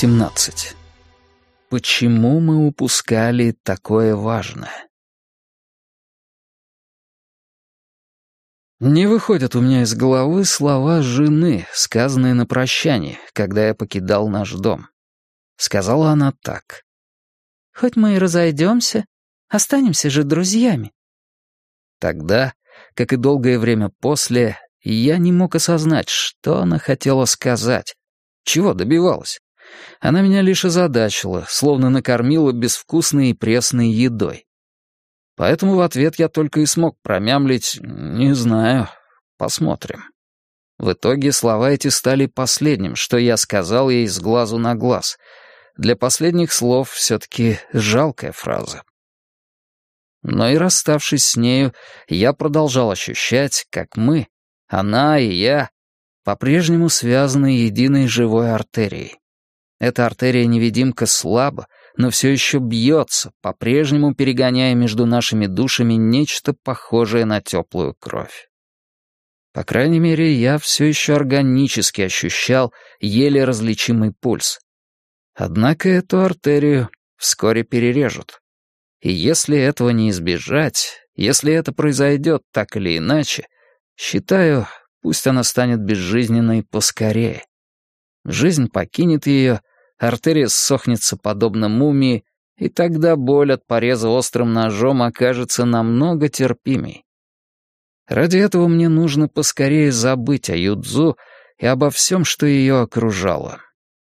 [0.00, 0.76] 17.
[1.70, 4.86] Почему мы упускали такое важное?
[8.78, 14.52] Не выходят у меня из головы слова жены, сказанные на прощание, когда я покидал наш
[14.52, 14.86] дом.
[15.56, 16.84] Сказала она так.
[17.74, 19.04] «Хоть мы и разойдемся,
[19.48, 20.92] останемся же друзьями».
[21.98, 22.54] Тогда,
[22.94, 27.96] как и долгое время после, я не мог осознать, что она хотела сказать,
[28.44, 29.40] чего добивалась.
[30.00, 34.46] Она меня лишь озадачила, словно накормила безвкусной и пресной едой.
[35.36, 38.88] Поэтому в ответ я только и смог промямлить «не знаю,
[39.36, 40.04] посмотрим».
[40.78, 45.18] В итоге слова эти стали последним, что я сказал ей с глазу на глаз.
[45.76, 48.82] Для последних слов все-таки жалкая фраза.
[50.22, 51.72] Но и расставшись с нею,
[52.08, 54.28] я продолжал ощущать, как мы,
[54.66, 55.70] она и я,
[56.24, 59.16] по-прежнему связаны единой живой артерией.
[59.78, 67.40] Эта артерия-невидимка слабо, но все еще бьется, по-прежнему перегоняя между нашими душами нечто похожее на
[67.40, 68.48] теплую кровь.
[69.52, 74.60] По крайней мере, я все еще органически ощущал еле различимый пульс.
[75.34, 78.40] Однако эту артерию вскоре перережут.
[79.00, 83.46] И если этого не избежать, если это произойдет так или иначе,
[83.96, 84.66] считаю,
[85.02, 87.44] пусть она станет безжизненной поскорее.
[88.24, 89.60] Жизнь покинет ее,
[89.98, 92.24] артерия ссохнется подобно мумии,
[92.56, 97.04] и тогда боль от пореза острым ножом окажется намного терпимей.
[98.08, 101.18] Ради этого мне нужно поскорее забыть о Юдзу
[101.58, 103.60] и обо всем, что ее окружало.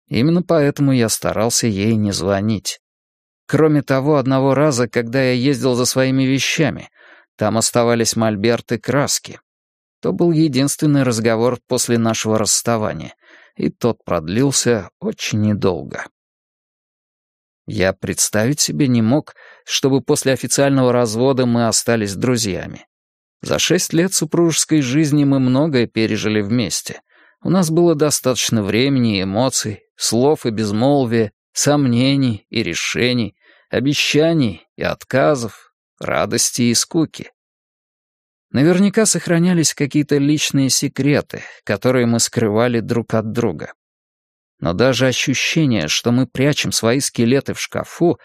[0.07, 2.81] Именно поэтому я старался ей не звонить.
[3.47, 6.89] Кроме того одного раза, когда я ездил за своими вещами,
[7.37, 9.41] там оставались мольберты краски.
[10.01, 13.15] То был единственный разговор после нашего расставания
[13.57, 16.07] и тот продлился очень недолго.
[17.67, 19.35] Я представить себе не мог,
[19.65, 22.87] чтобы после официального развода мы остались друзьями.
[23.43, 27.01] За шесть лет супружеской жизни мы многое пережили вместе.
[27.43, 33.37] У нас было достаточно времени и эмоций, слов и безмолвия, сомнений и решений,
[33.71, 37.31] обещаний и отказов, радости и скуки.
[38.53, 43.75] Наверняка сохранялись какие-то личные секреты, которые мы скрывали друг от друга.
[44.59, 48.19] Но даже ощущение, что мы прячем свои скелеты в шкафу,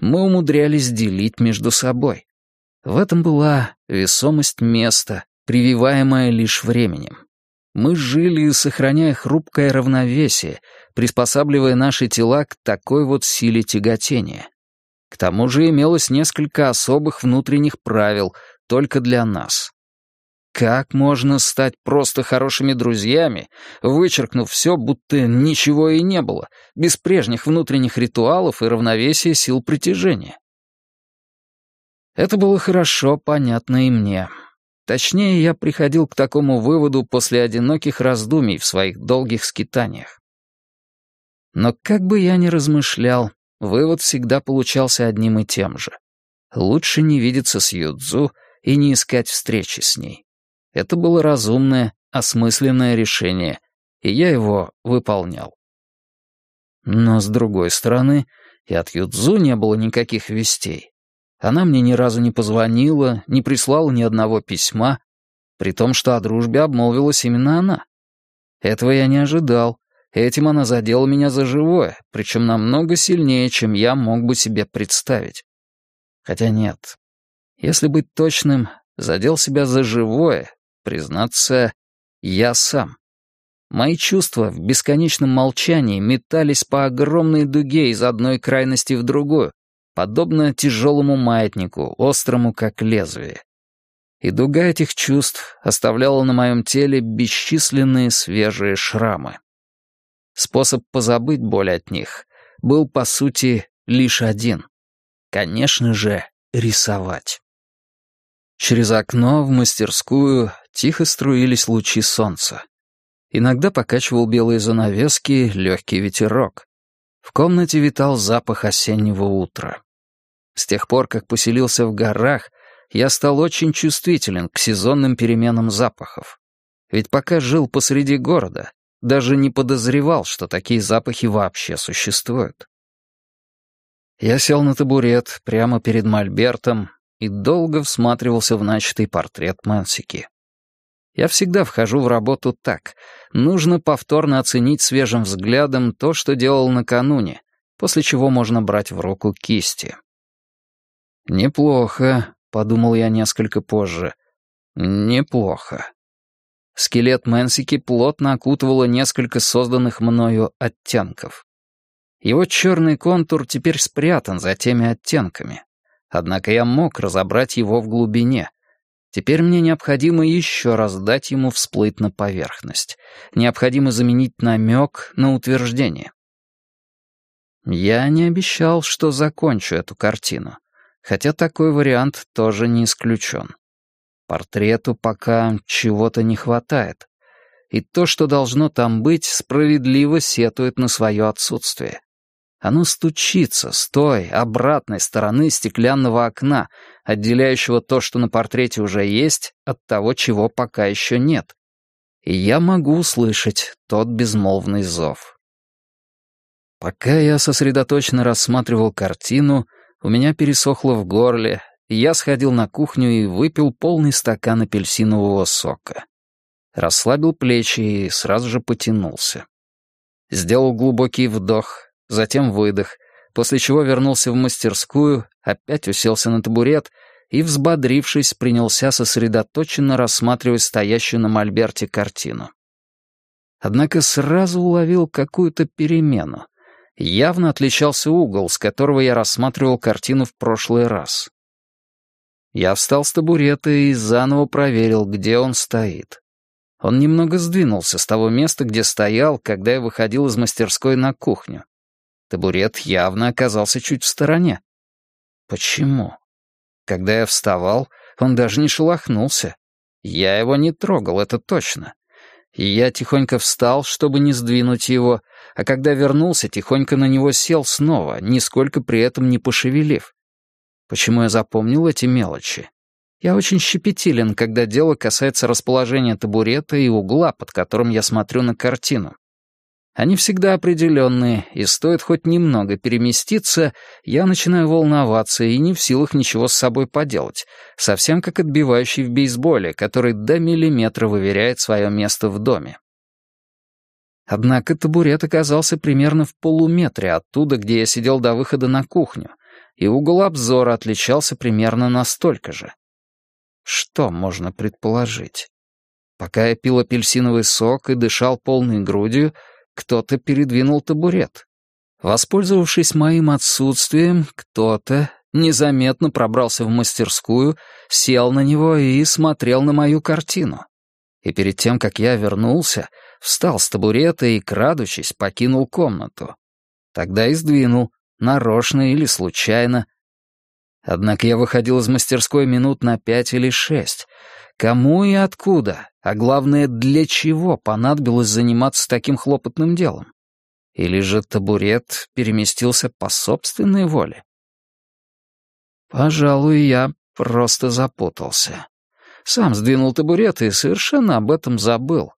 [0.00, 2.26] мы умудрялись делить между собой.
[2.84, 7.18] В этом была весомость места, прививаемая лишь временем.
[7.74, 10.60] Мы жили, сохраняя хрупкое равновесие,
[10.94, 14.48] приспосабливая наши тела к такой вот силе тяготения.
[15.10, 18.34] К тому же имелось несколько особых внутренних правил—
[18.68, 19.70] только для нас.
[20.52, 23.48] Как можно стать просто хорошими друзьями,
[23.80, 30.36] вычеркнув все, будто ничего и не было, без прежних внутренних ритуалов и равновесия сил притяжения?
[32.14, 34.28] Это было хорошо понятно и мне.
[34.86, 40.20] Точнее, я приходил к такому выводу после одиноких раздумий в своих долгих скитаниях.
[41.54, 43.30] Но как бы я ни размышлял,
[43.60, 45.92] вывод всегда получался одним и тем же.
[46.54, 50.24] Лучше не видеться с Юдзу и не искать встречи с ней.
[50.72, 53.58] Это было разумное, осмысленное решение,
[54.00, 55.54] и я его выполнял.
[56.84, 58.26] Но, с другой стороны,
[58.66, 60.90] и от Юдзу не было никаких вестей.
[61.38, 65.00] Она мне ни разу не позвонила, не прислала ни одного письма,
[65.58, 67.84] при том, что о дружбе обмолвилась именно она.
[68.60, 69.78] Этого я не ожидал.
[70.12, 75.44] Этим она задела меня за живое, причем намного сильнее, чем я мог бы себе представить.
[76.22, 76.96] Хотя нет,
[77.62, 78.68] если быть точным,
[78.98, 80.50] задел себя за живое,
[80.82, 81.72] признаться,
[82.20, 82.96] я сам.
[83.70, 89.52] Мои чувства в бесконечном молчании метались по огромной дуге из одной крайности в другую,
[89.94, 93.42] подобно тяжелому маятнику, острому как лезвие.
[94.20, 99.38] И дуга этих чувств оставляла на моем теле бесчисленные свежие шрамы.
[100.34, 102.26] Способ позабыть боль от них
[102.60, 104.66] был, по сути, лишь один.
[105.30, 107.41] Конечно же, рисовать.
[108.62, 112.62] Через окно в мастерскую тихо струились лучи солнца.
[113.28, 116.68] Иногда покачивал белые занавески легкий ветерок.
[117.22, 119.82] В комнате витал запах осеннего утра.
[120.54, 122.52] С тех пор, как поселился в горах,
[122.92, 126.38] я стал очень чувствителен к сезонным переменам запахов.
[126.92, 128.70] Ведь пока жил посреди города,
[129.00, 132.68] даже не подозревал, что такие запахи вообще существуют.
[134.20, 136.90] Я сел на табурет прямо перед мольбертом
[137.22, 140.28] и долго всматривался в начатый портрет Мэнсики.
[141.14, 142.96] Я всегда вхожу в работу так.
[143.32, 147.40] Нужно повторно оценить свежим взглядом то, что делал накануне,
[147.78, 149.96] после чего можно брать в руку кисти.
[151.28, 154.14] «Неплохо»,— подумал я несколько позже.
[154.74, 155.92] «Неплохо».
[156.74, 161.46] Скелет Мэнсики плотно окутывало несколько созданных мною оттенков.
[162.20, 165.62] Его черный контур теперь спрятан за теми оттенками.
[166.12, 168.50] Однако я мог разобрать его в глубине.
[169.10, 172.98] Теперь мне необходимо еще раз дать ему всплыть на поверхность.
[173.34, 176.12] Необходимо заменить намек на утверждение.
[177.64, 180.58] Я не обещал, что закончу эту картину,
[181.00, 183.54] хотя такой вариант тоже не исключен.
[184.26, 187.08] Портрету пока чего-то не хватает.
[187.70, 192.02] И то, что должно там быть, справедливо сетует на свое отсутствие.
[192.62, 196.68] Оно стучится с той, обратной стороны стеклянного окна,
[197.02, 201.56] отделяющего то, что на портрете уже есть, от того, чего пока еще нет.
[202.22, 205.36] И я могу услышать тот безмолвный зов.
[206.78, 209.66] Пока я сосредоточенно рассматривал картину,
[210.00, 216.04] у меня пересохло в горле, я сходил на кухню и выпил полный стакан апельсинового сока.
[216.74, 219.46] Расслабил плечи и сразу же потянулся.
[220.30, 222.96] Сделал глубокий вдох, затем выдох,
[223.34, 226.90] после чего вернулся в мастерскую, опять уселся на табурет
[227.30, 232.50] и, взбодрившись, принялся сосредоточенно рассматривать стоящую на мольберте картину.
[233.58, 236.46] Однако сразу уловил какую-то перемену.
[236.96, 241.30] Явно отличался угол, с которого я рассматривал картину в прошлый раз.
[242.52, 246.20] Я встал с табурета и заново проверил, где он стоит.
[246.80, 251.64] Он немного сдвинулся с того места, где стоял, когда я выходил из мастерской на кухню.
[252.32, 254.62] Табурет явно оказался чуть в стороне.
[255.48, 256.16] Почему?
[256.86, 259.54] Когда я вставал, он даже не шелохнулся.
[260.02, 261.92] Я его не трогал, это точно.
[262.54, 265.20] И я тихонько встал, чтобы не сдвинуть его,
[265.54, 270.14] а когда вернулся, тихонько на него сел снова, нисколько при этом не пошевелив.
[270.88, 272.70] Почему я запомнил эти мелочи?
[273.20, 278.54] Я очень щепетилен, когда дело касается расположения табурета и угла, под которым я смотрю на
[278.54, 279.16] картину.
[279.94, 283.74] Они всегда определенные, и стоит хоть немного переместиться,
[284.04, 287.44] я начинаю волноваться и не в силах ничего с собой поделать,
[287.76, 292.78] совсем как отбивающий в бейсболе, который до миллиметра выверяет свое место в доме.
[294.24, 299.30] Однако табурет оказался примерно в полуметре оттуда, где я сидел до выхода на кухню,
[299.76, 302.72] и угол обзора отличался примерно настолько же.
[303.62, 305.48] Что можно предположить?
[306.16, 309.34] Пока я пил апельсиновый сок и дышал полной грудью,
[309.74, 311.46] кто-то передвинул табурет.
[312.02, 317.56] Воспользовавшись моим отсутствием, кто-то незаметно пробрался в мастерскую,
[317.88, 320.64] сел на него и смотрел на мою картину.
[321.22, 322.88] И перед тем, как я вернулся,
[323.20, 326.34] встал с табурета и, крадучись, покинул комнату.
[326.92, 329.86] Тогда и сдвинул, нарочно или случайно.
[330.82, 334.06] Однако я выходил из мастерской минут на пять или шесть.
[334.56, 340.12] Кому и откуда, а главное, для чего понадобилось заниматься таким хлопотным делом?
[340.72, 344.24] Или же табурет переместился по собственной воле?
[345.88, 348.66] Пожалуй, я просто запутался.
[349.24, 352.12] Сам сдвинул табурет и совершенно об этом забыл.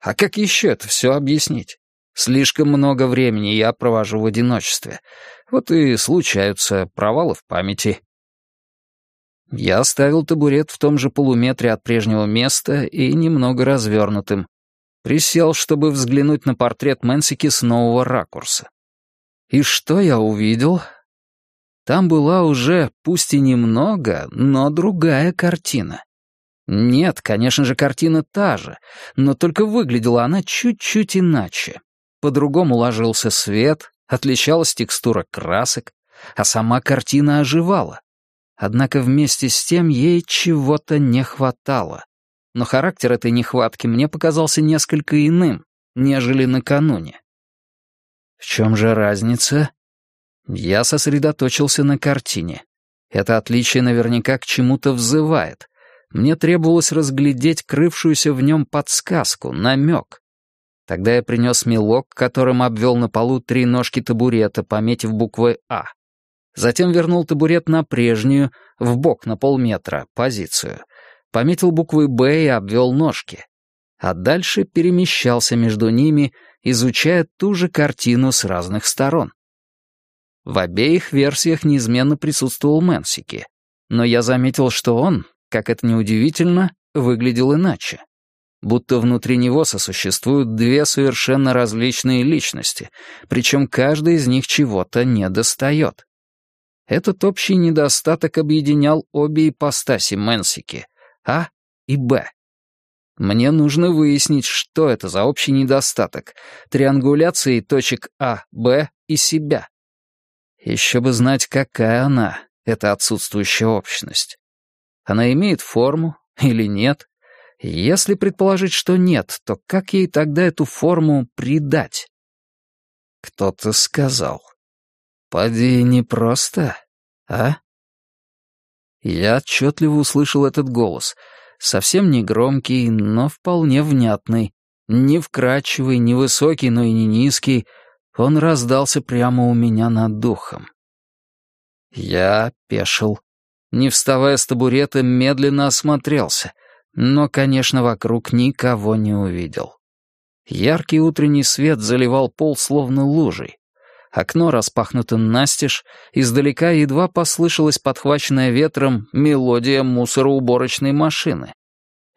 [0.00, 1.78] А как еще это все объяснить?
[2.14, 5.00] Слишком много времени я провожу в одиночестве.
[5.50, 8.00] Вот и случаются провалы в памяти.
[9.50, 14.46] Я оставил табурет в том же полуметре от прежнего места и немного развернутым.
[15.02, 18.68] Присел, чтобы взглянуть на портрет Мэнсики с нового ракурса.
[19.48, 20.82] И что я увидел?
[21.86, 26.04] Там была уже, пусть и немного, но другая картина.
[26.66, 28.76] Нет, конечно же, картина та же,
[29.16, 31.80] но только выглядела она чуть-чуть иначе.
[32.20, 35.92] По-другому ложился свет, отличалась текстура красок,
[36.36, 38.00] а сама картина оживала.
[38.58, 42.04] Однако вместе с тем ей чего-то не хватало.
[42.54, 47.20] Но характер этой нехватки мне показался несколько иным, нежели накануне.
[48.36, 49.70] В чем же разница?
[50.48, 52.64] Я сосредоточился на картине.
[53.10, 55.68] Это отличие наверняка к чему-то взывает.
[56.10, 60.20] Мне требовалось разглядеть крывшуюся в нем подсказку, намек.
[60.84, 65.84] Тогда я принес мелок, которым обвел на полу три ножки табурета, пометив буквой «А».
[66.54, 70.80] Затем вернул табурет на прежнюю, в бок на полметра, позицию.
[71.30, 73.44] Пометил буквы «Б» и обвел ножки.
[73.98, 79.32] А дальше перемещался между ними, изучая ту же картину с разных сторон.
[80.44, 83.46] В обеих версиях неизменно присутствовал Мэнсики,
[83.90, 88.00] но я заметил, что он, как это ни удивительно, выглядел иначе.
[88.60, 92.90] будто внутри него сосуществуют две совершенно различные личности,
[93.28, 96.07] причем каждая из них чего-то недостает.
[96.88, 100.86] Этот общий недостаток объединял обе ипостаси Мэнсики—
[101.26, 101.50] А
[101.86, 102.30] и Б.
[103.18, 106.34] Мне нужно выяснить, что это за общий недостаток—
[106.70, 109.68] триангуляции точек А, Б и себя.
[110.58, 114.38] Еще бы знать, какая она, эта отсутствующая общность.
[115.04, 117.06] Она имеет форму или нет?
[117.60, 122.08] Если предположить, что нет, то как ей тогда эту форму придать?
[123.20, 124.40] Кто-то сказал.
[125.30, 126.76] «Поди непросто,
[127.28, 127.58] а?»
[129.02, 131.16] Я отчетливо услышал этот голос,
[131.58, 134.54] совсем не громкий, но вполне внятный,
[134.88, 137.66] не вкрадчивый, не высокий, но и не низкий.
[138.16, 140.68] Он раздался прямо у меня над духом.
[141.92, 143.20] Я пешил.
[143.70, 146.52] Не вставая с табурета, медленно осмотрелся,
[146.94, 149.76] но, конечно, вокруг никого не увидел.
[150.46, 153.57] Яркий утренний свет заливал пол словно лужей.
[154.18, 161.52] Окно распахнуто настежь, издалека едва послышалась подхваченная ветром мелодия мусороуборочной машины.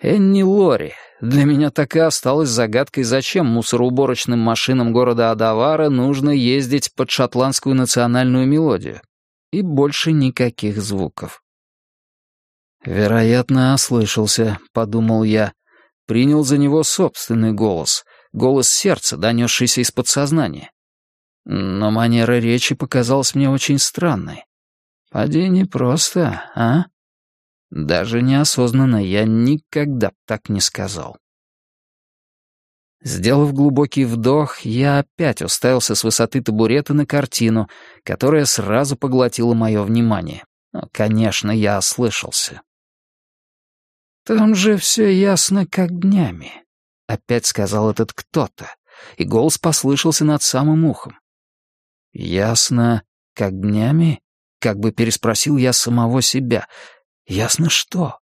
[0.01, 0.93] Энни Лори.
[1.21, 7.75] Для меня так и осталось загадкой, зачем мусороуборочным машинам города Адавара нужно ездить под шотландскую
[7.75, 9.01] национальную мелодию
[9.51, 11.43] и больше никаких звуков.
[12.83, 15.53] «Вероятно, ослышался»,— подумал я.
[16.07, 20.71] Принял за него собственный голос, голос сердца, донесшийся из подсознания.
[21.45, 24.45] Но манера речи показалась мне очень странной.
[25.09, 26.85] «Поди не просто, а?»
[27.69, 31.17] Даже неосознанно я никогда так не сказал.
[33.03, 37.67] Сделав глубокий вдох, я опять уставился с высоты табурета на картину,
[38.03, 40.45] которая сразу поглотила мое внимание.
[40.71, 42.61] Но, конечно, я ослышался.
[44.23, 46.51] «Там же все ясно, как днями»,—
[47.07, 48.67] опять сказал этот кто-то,
[49.17, 51.17] и голос послышался над самым ухом.
[52.11, 53.03] «Ясно,
[53.33, 54.21] как днями?»—
[54.59, 56.67] как бы переспросил я самого себя.
[57.25, 58.21] «Ясно что?»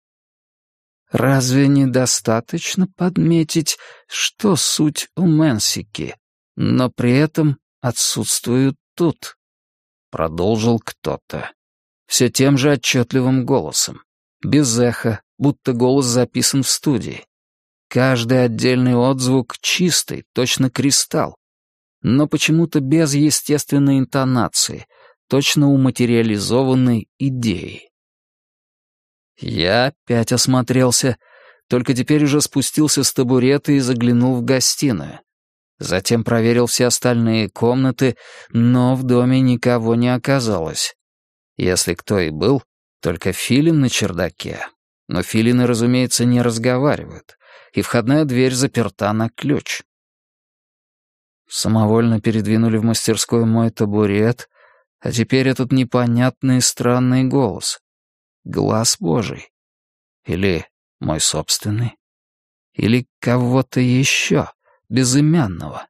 [1.11, 3.77] Разве недостаточно подметить,
[4.07, 6.15] что суть у Мэнсики,
[6.55, 9.37] но при этом отсутствуют тут?
[10.11, 11.51] Продолжил кто-то.
[12.07, 14.01] Все тем же отчетливым голосом.
[14.43, 17.25] Без эха, будто голос записан в студии.
[17.89, 21.37] Каждый отдельный отзвук чистый, точно кристалл.
[22.01, 24.85] Но почему-то без естественной интонации,
[25.27, 27.89] точно уматериализованной идеей.
[29.39, 31.17] Я опять осмотрелся,
[31.69, 35.19] только теперь уже спустился с табурета и заглянул в гостиную.
[35.79, 38.17] Затем проверил все остальные комнаты,
[38.49, 40.95] но в доме никого не оказалось.
[41.55, 42.63] Если кто и был,
[43.01, 44.67] только филин на чердаке.
[45.07, 47.37] Но филины, разумеется, не разговаривают,
[47.73, 49.83] и входная дверь заперта на ключ.
[51.47, 54.49] Самовольно передвинули в мастерской мой табурет,
[54.99, 57.79] а теперь этот непонятный странный голос
[58.47, 59.49] глаз Божий?
[60.25, 60.65] Или
[60.99, 61.97] мой собственный?
[62.73, 64.51] Или кого-то еще,
[64.89, 65.87] безымянного?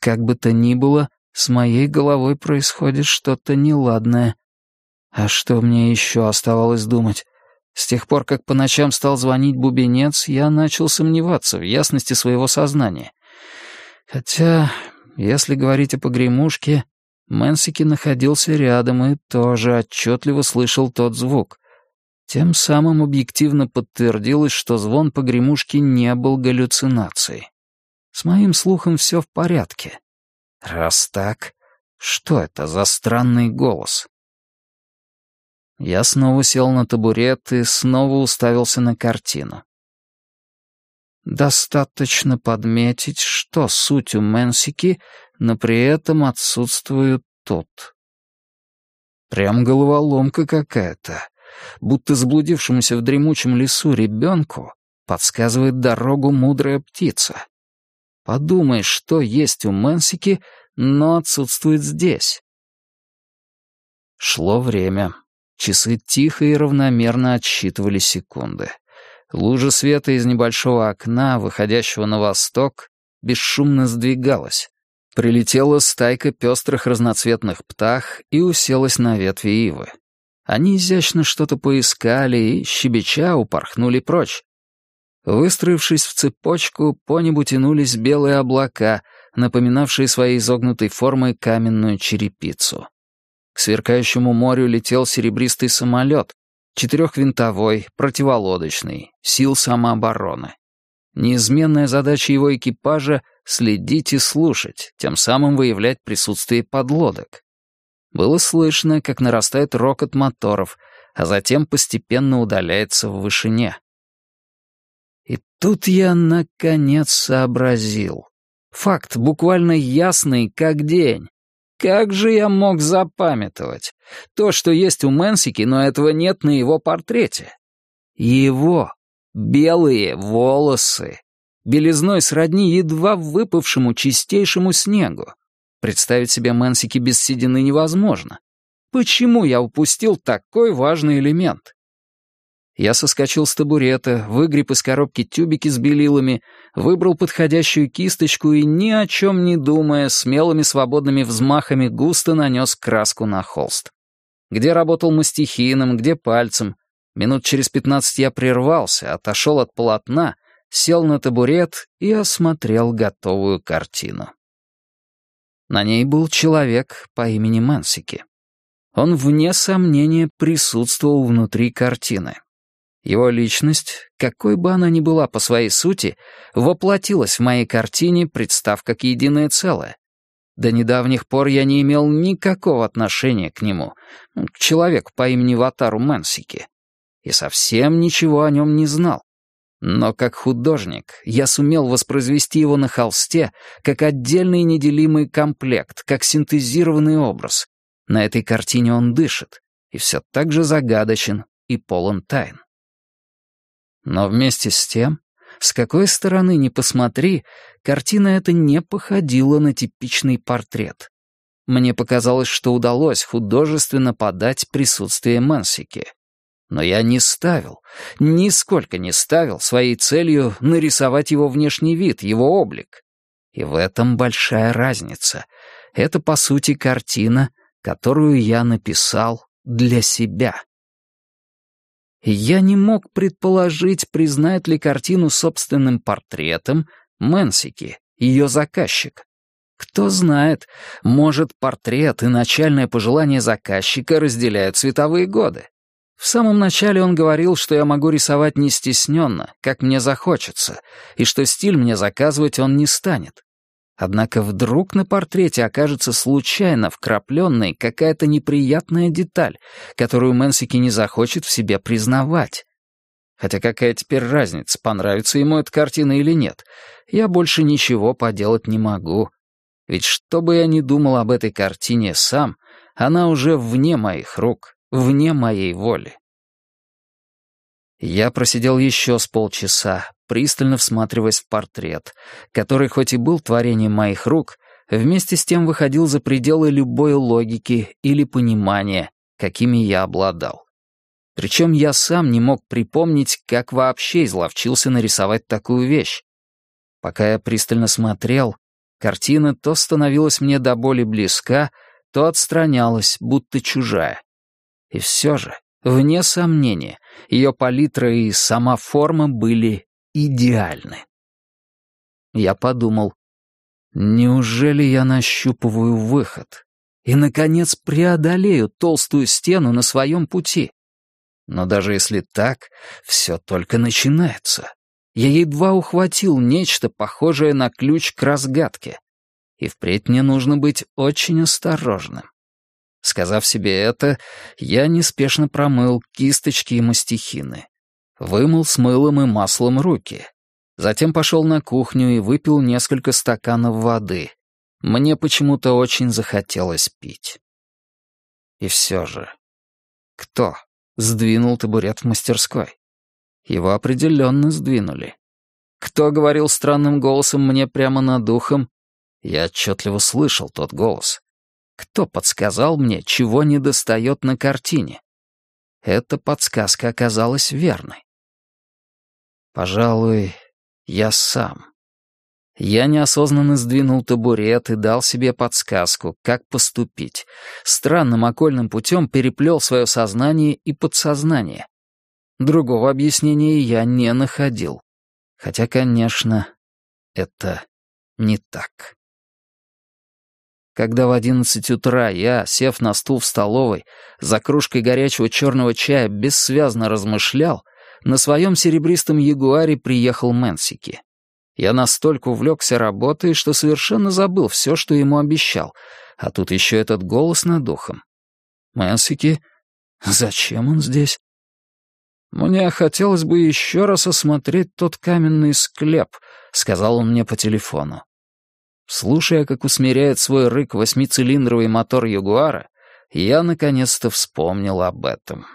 [0.00, 4.36] Как бы то ни было, с моей головой происходит что-то неладное.
[5.10, 7.24] А что мне еще оставалось думать?
[7.72, 12.46] С тех пор, как по ночам стал звонить бубенец, я начал сомневаться в ясности своего
[12.46, 13.12] сознания.
[14.06, 14.72] Хотя,
[15.16, 16.84] если говорить о погремушке,
[17.28, 21.58] Мэнсики находился рядом и тоже отчетливо слышал тот звук.
[22.26, 27.50] Тем самым объективно подтвердилось, что звон погремушки не был галлюцинацией.
[28.12, 29.98] С моим слухом все в порядке.
[30.60, 31.54] Раз так,
[31.98, 34.08] что это за странный голос?
[35.78, 39.64] Я снова сел на табурет и снова уставился на картину.
[41.26, 44.98] Достаточно подметить, что суть у Мэнсики
[45.38, 47.94] но при этом отсутствуют тут.
[49.28, 51.28] Прям головоломка какая-то.
[51.80, 54.72] Будто заблудившемуся в дремучем лесу ребенку
[55.06, 57.46] подсказывает дорогу мудрая птица.
[58.24, 60.40] Подумай, что есть у Мэнсики,
[60.74, 62.42] но отсутствует здесь.
[64.16, 65.14] Шло время.
[65.56, 68.70] Часы тихо и равномерно отсчитывали секунды.
[69.32, 72.88] Лужа света из небольшого окна, выходящего на восток,
[73.22, 74.70] бесшумно сдвигалась.
[75.14, 79.86] Прилетела стайка пестрых разноцветных птах и уселась на ветви ивы.
[80.44, 84.44] Они изящно что-то поискали и, щебеча, упорхнули прочь.
[85.24, 89.02] Выстроившись в цепочку, по небу тянулись белые облака,
[89.34, 92.88] напоминавшие своей изогнутой формой каменную черепицу.
[93.52, 96.32] К сверкающему морю летел серебристый самолет,
[96.76, 100.54] четырехвинтовой, противолодочный, сил самообороны.
[101.14, 107.42] Неизменная задача его экипажа— следить и слушать, тем самым выявлять присутствие подлодок.
[108.12, 110.76] Было слышно, как нарастает рокот моторов,
[111.14, 113.78] а затем постепенно удаляется в вышине.
[115.24, 118.28] И тут я, наконец, сообразил.
[118.70, 121.28] Факт буквально ясный, как день.
[121.78, 123.92] Как же я мог запамятовать?
[124.34, 127.52] То, что есть у Мэнсики, но этого нет на его портрете.
[128.14, 128.92] Его
[129.34, 131.20] белые волосы,
[131.64, 135.26] белизной сродни едва выпавшему чистейшему снегу.
[135.80, 138.40] Представить себе Мэнсики без седины невозможно.
[138.90, 141.75] Почему я упустил такой важный элемент?
[142.76, 146.42] Я соскочил с табурета, выгреб из коробки тюбики с белилами,
[146.74, 153.24] выбрал подходящую кисточку и, ни о чем не думая, смелыми свободными взмахами густо нанес краску
[153.24, 153.92] на холст.
[154.50, 156.76] Где работал мастихином, где пальцем.
[157.14, 160.36] Минут через пятнадцать я прервался, отошел от полотна,
[160.68, 164.32] сел на табурет и осмотрел готовую картину.
[165.70, 168.24] На ней был человек по имени Мансики.
[168.92, 172.36] Он, вне сомнения, присутствовал внутри картины.
[173.06, 176.16] Его личность, какой бы она ни была по своей сути,
[176.56, 179.96] воплотилась в моей картине, представ как единое целое.
[180.56, 183.92] До недавних пор я не имел никакого отношения к нему,
[184.34, 186.66] к человеку по имени Ватару Мэнсики,
[187.22, 189.22] и совсем ничего о нем не знал.
[189.80, 193.52] Но как художник я сумел воспроизвести его на холсте
[193.84, 197.68] как отдельный неделимый комплект, как синтезированный образ.
[198.08, 199.60] На этой картине он дышит,
[199.92, 202.58] и все так же загадочен и полон тайн.
[204.06, 205.18] Но вместе с тем,
[205.58, 207.44] с какой стороны ни посмотри,
[207.82, 211.10] картина эта не походила на типичный портрет.
[211.66, 216.06] Мне показалось, что удалось художественно подать присутствие Мансики.
[216.68, 217.80] Но я не ставил,
[218.20, 223.02] нисколько не ставил своей целью нарисовать его внешний вид, его облик.
[223.50, 225.46] И в этом большая разница.
[225.94, 227.50] Это, по сути, картина,
[227.82, 230.62] которую я написал для себя
[232.32, 236.86] я не мог предположить, признает ли картину собственным портретом
[237.18, 239.24] Мэнсики, ее заказчик.
[239.78, 240.66] Кто знает,
[241.02, 245.68] может, портрет и начальное пожелание заказчика разделяют цветовые годы.
[246.16, 250.80] В самом начале он говорил, что я могу рисовать не стесненно, как мне захочется,
[251.16, 253.42] и что стиль мне заказывать он не станет.
[253.96, 259.56] Однако вдруг на портрете окажется случайно вкрапленной какая-то неприятная деталь,
[259.96, 262.64] которую Мэнсики не захочет в себе признавать.
[263.38, 266.64] Хотя какая теперь разница, понравится ему эта картина или нет.
[267.10, 269.30] Я больше ничего поделать не могу.
[269.88, 272.56] Ведь что бы я ни думал об этой картине сам,
[272.94, 276.16] она уже вне моих рук, вне моей воли.
[277.98, 282.14] Я просидел еще с полчаса, пристально всматриваясь в портрет,
[282.52, 284.58] который хоть и был творением моих рук,
[284.90, 290.64] вместе с тем выходил за пределы любой логики или понимания, какими я обладал.
[291.34, 296.22] Причем я сам не мог припомнить, как вообще изловчился нарисовать такую вещь.
[297.00, 298.56] Пока я пристально смотрел,
[298.98, 301.70] картина то становилась мне до боли близка,
[302.12, 304.22] то отстранялась, будто чужая.
[304.90, 305.54] И все же,
[305.86, 311.04] вне сомнения, ее палитра и сама форма были идеальны.
[312.34, 313.14] Я подумал,
[313.94, 316.66] неужели я нащупываю выход
[317.04, 320.72] и, наконец, преодолею толстую стену на своем пути?
[321.46, 322.68] Но даже если так,
[323.04, 324.72] все только начинается.
[325.14, 328.98] Я едва ухватил нечто, похожее на ключ к разгадке.
[329.56, 332.24] И впредь мне нужно быть очень осторожным.
[333.06, 334.18] Сказав себе это,
[334.58, 337.68] я неспешно промыл кисточки и мастихины.
[338.18, 340.26] Вымыл с мылом и маслом руки.
[340.76, 344.32] Затем пошел на кухню и выпил несколько стаканов воды.
[344.80, 347.38] Мне почему-то очень захотелось пить.
[348.58, 349.32] И все же,
[350.16, 350.56] кто
[350.96, 352.76] сдвинул табурет в мастерской?
[353.44, 355.14] Его определенно сдвинули.
[355.78, 358.68] Кто говорил странным голосом мне прямо над ухом?
[359.22, 361.20] Я отчетливо слышал тот голос.
[361.76, 365.00] Кто подсказал мне, чего недостает на картине?
[365.82, 368.02] Эта подсказка оказалась верной.
[369.52, 370.34] Пожалуй,
[370.86, 371.66] я сам.
[372.58, 377.26] Я неосознанно сдвинул табурет и дал себе подсказку, как поступить.
[377.64, 381.66] Странным окольным путем переплел свое сознание и подсознание.
[382.38, 384.80] Другого объяснения я не находил.
[385.36, 386.48] Хотя, конечно,
[387.14, 387.64] это
[388.16, 388.95] не так.
[390.76, 393.86] Когда в одиннадцать утра я, сев на стул в столовой,
[394.20, 397.64] за кружкой горячего черного чая бессвязно размышлял,
[398.04, 401.00] на своем серебристом ягуаре приехал Мэнсики.
[401.56, 405.72] Я настолько увлекся работой, что совершенно забыл все, что ему обещал,
[406.18, 408.02] а тут еще этот голос над духом.
[408.74, 409.40] Мэнсики,
[410.04, 411.18] зачем он здесь?
[412.32, 416.08] «Мне хотелось бы еще раз осмотреть тот каменный склеп»,—
[416.52, 418.02] сказал он мне по телефону.
[418.86, 422.68] Слушая, как усмиряет свой рык восьмицилиндровый мотор Ягуара,
[423.10, 425.46] я наконец-то вспомнил об этом.